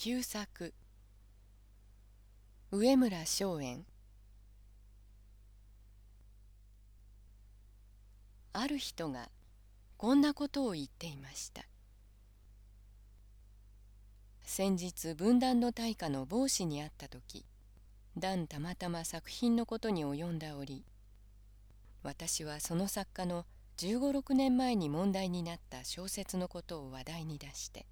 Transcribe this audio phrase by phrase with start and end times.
[0.00, 0.72] 旧作。
[2.70, 3.84] 上村松園。
[8.52, 9.28] ある人が
[9.96, 11.62] こんなことを言っていました。
[14.44, 17.44] 先日分断の大化の帽子に会った時
[18.16, 20.84] 段たまたま作品のことに及んだ折
[22.04, 23.46] 私はその作家の
[23.78, 27.84] 1 5 6年前に問題になった小説のことを話題に出して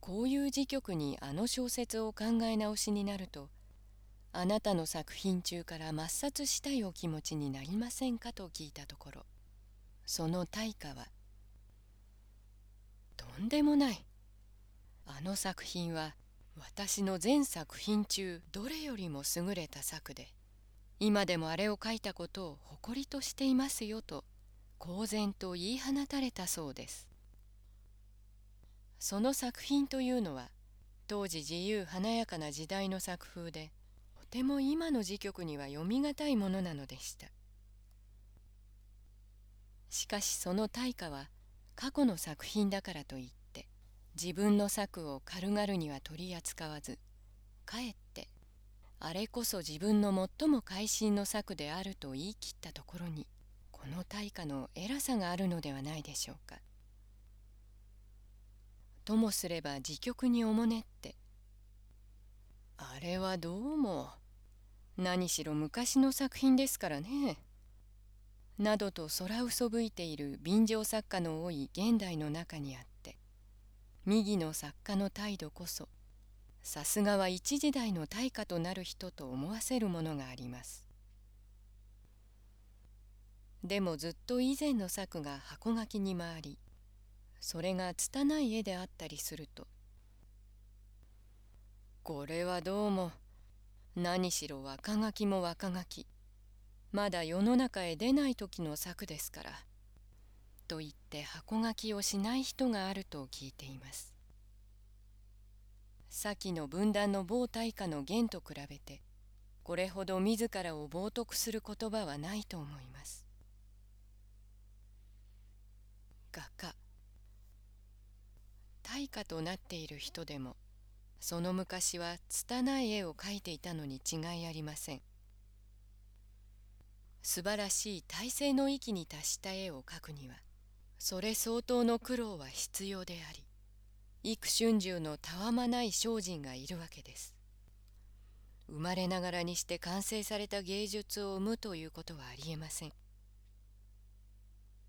[0.00, 3.48] こういう時局にあの小説を考え直しになると
[4.32, 9.26] あなたの作品中から抹殺したいお気持ちになりませんかと聞いたところ
[10.06, 11.08] その対価は
[13.16, 14.04] とんでもない。
[15.06, 16.14] あの作品は
[16.58, 20.28] 私の全作品中どれよりも優れた作で
[21.00, 24.24] 今でもあれを書いたことを誇りとしていますよと
[24.76, 27.07] 公然と言い放たれたそうです。
[28.98, 30.48] その作品というのは
[31.06, 33.70] 当時自由華やかな時代の作風で
[34.20, 37.26] とても今の時局には読み難いものなのでした
[39.88, 41.28] しかしその大化は
[41.76, 43.68] 過去の作品だからといって
[44.20, 46.98] 自分の作を軽々には取り扱わず
[47.64, 48.28] かえって
[49.00, 53.28] あれこそ自分の最も会心の作であると言い切ったところに
[53.70, 56.56] この大化の偉さがあるのではないでしょうか。
[59.08, 61.14] ともすれば自局におもねって。
[62.76, 64.10] あれはどうも
[64.98, 67.38] 何しろ昔の作品ですからね。
[68.58, 73.16] などと空うそぶいている便乗作家の多い現代の中にあって
[74.04, 75.88] 右の作家の態度こそ
[76.62, 80.86] さすがは一時代の大家となる人と思わせるものがあります。
[83.64, 86.58] でもずっと以前の作が箱書きに回り
[87.40, 89.66] それが拙い絵であったりすると。
[92.02, 93.12] これはどうも
[93.94, 96.06] 何しろ若書きも若書き。
[96.90, 99.52] まだ世の中へ出ない時の作ですから
[100.66, 104.14] と言って箱書きをしない人があると聞いています。
[106.08, 109.02] 先の分断の某大化の言と比べて
[109.62, 113.26] これほど自らを冒涜する言葉はないと思います。
[116.32, 116.74] 画家
[118.98, 120.56] 大家となっている人でも
[121.20, 125.02] その昔は拙い絵を描いていたのに違いありません。
[127.22, 130.34] 素晴らしい体勢の域に達した絵を描くには
[130.98, 133.44] それ相当の苦労は必要であり
[134.24, 137.36] 幾春秋のたわまない精進がいるわけです。
[138.66, 142.92] 生まれながらにして完成された芸術を生むということはありえません。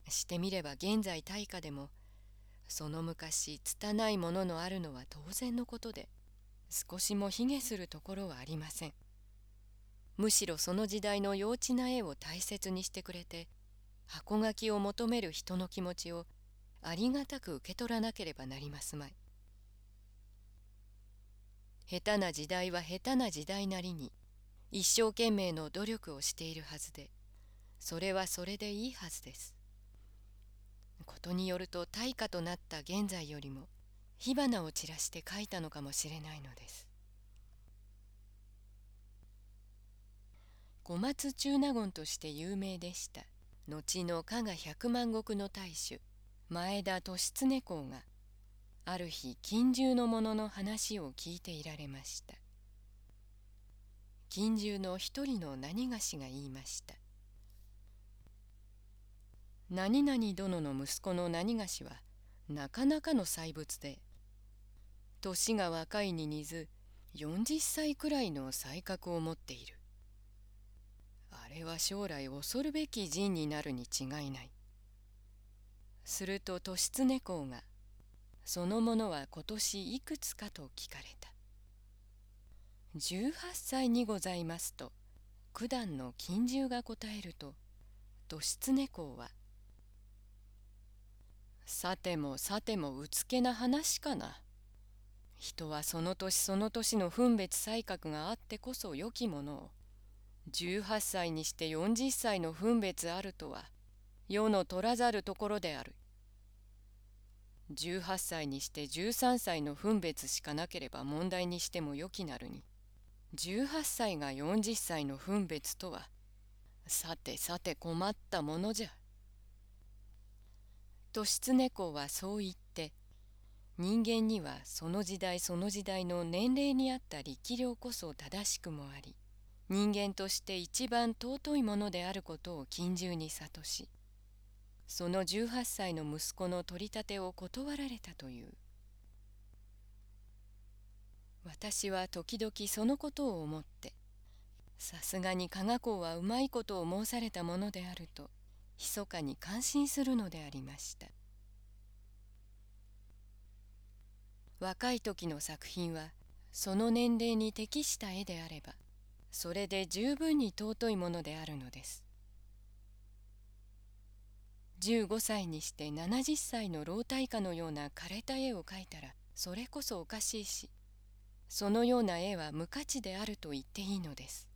[0.08, 1.92] してみれば現在大化でも
[2.69, 6.07] その昔拙いもののあるのは当然のことで
[6.69, 8.94] 少しも卑下するところはありません。
[10.18, 13.47] むしろその時代の幼稚な絵を大切にしてくれて
[14.06, 16.25] 箱書きを求める人の気持ちを
[16.81, 19.16] ありがたく受け取らなければなりますまい。
[21.88, 24.12] 下手な時代は下手な時代なりに
[24.72, 27.09] 一生懸命の努力をしているはずで
[27.80, 29.59] それはそれでいいはずです。
[31.06, 33.68] ことによると大化となった現在よりも
[34.18, 36.88] 火花を散らして書いたのかもしれないのです。
[40.84, 43.22] 小松中納言として有名でした。
[43.68, 46.02] 後の加賀百万石の大主
[46.50, 48.04] 前田利常公が
[48.86, 52.34] ある日近習の者の話を聞いていられました。
[54.30, 56.96] 近習の一人の何がしが言いました。
[59.72, 61.91] 何々殿の息子の何がしは
[62.50, 64.00] なかなかの細物で。
[65.22, 66.68] 年が若いに似ず
[67.16, 69.75] 40歳くらいの才覚を持っている。
[71.30, 74.52] あれは将来恐るべき人になるに違いない。
[76.03, 77.62] すると利常公が
[78.44, 81.31] そのものは今年いくつかと聞かれた。
[82.98, 84.92] 18歳にございますと
[85.54, 87.54] 九段の近習が答えると
[88.31, 89.30] 利常公は
[91.71, 94.42] さてもさてもうつけな話かな。
[95.38, 99.69] 人はその年その年の分別才覚があってこそ良きものを
[100.51, 103.66] 18歳にして40歳の分別あるとは
[104.27, 105.94] 世の取らざるところである。
[107.72, 112.63] 18歳にして13歳の分別しかなければ問題にしても良きなるに
[113.36, 116.10] 18歳が40歳の分別とは
[116.88, 118.99] さてさて困ったものじゃ。
[121.14, 122.94] 利常公はそう言って
[123.78, 129.16] 人間にはその時代その時代の年齢に合った力量こそ正しくもあり
[129.70, 133.90] 人間として一番尊いものであることを近中に諭し
[134.88, 138.54] その18歳の息子の取り立てを断られたという。
[141.46, 143.94] 私は時々そのことを思って
[144.78, 148.30] さすがに加賀公はうまいことを申されたものであると
[148.80, 151.08] 密かに感心するのでありました。
[154.60, 156.12] 若い時の作品は
[156.52, 158.74] その年齢に適した絵であれば
[159.31, 162.04] それで十分に尊いものであるのです。
[164.82, 170.70] 15歳にして70歳の老体家のような枯れた絵を描いたらそれこそおかしいし
[171.50, 174.49] そのような絵は無価値であると言っていいのです。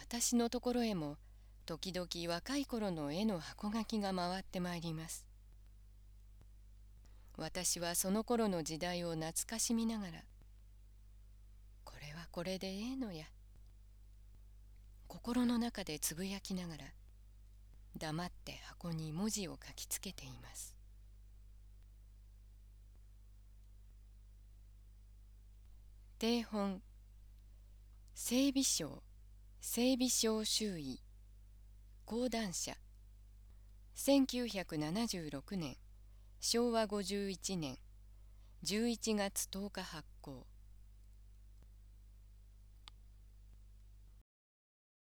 [0.00, 1.16] 私のところへも
[1.66, 5.26] 時々若い頃の絵の箱書きが回ってまいります。
[7.36, 10.12] 私はその頃の時代を懐かしみながら
[11.84, 13.26] これはこれでええのや。
[15.06, 16.84] 心の中でつぶやきながら
[17.96, 20.74] 黙って箱に文字を書きつけています。
[26.18, 26.82] 定本
[28.14, 29.02] 整備省
[29.60, 31.00] 整備省周囲。
[32.06, 32.76] 講談社。
[33.96, 35.76] 1976年。
[36.40, 37.76] 昭和51年。
[38.62, 40.46] 11月10日発行。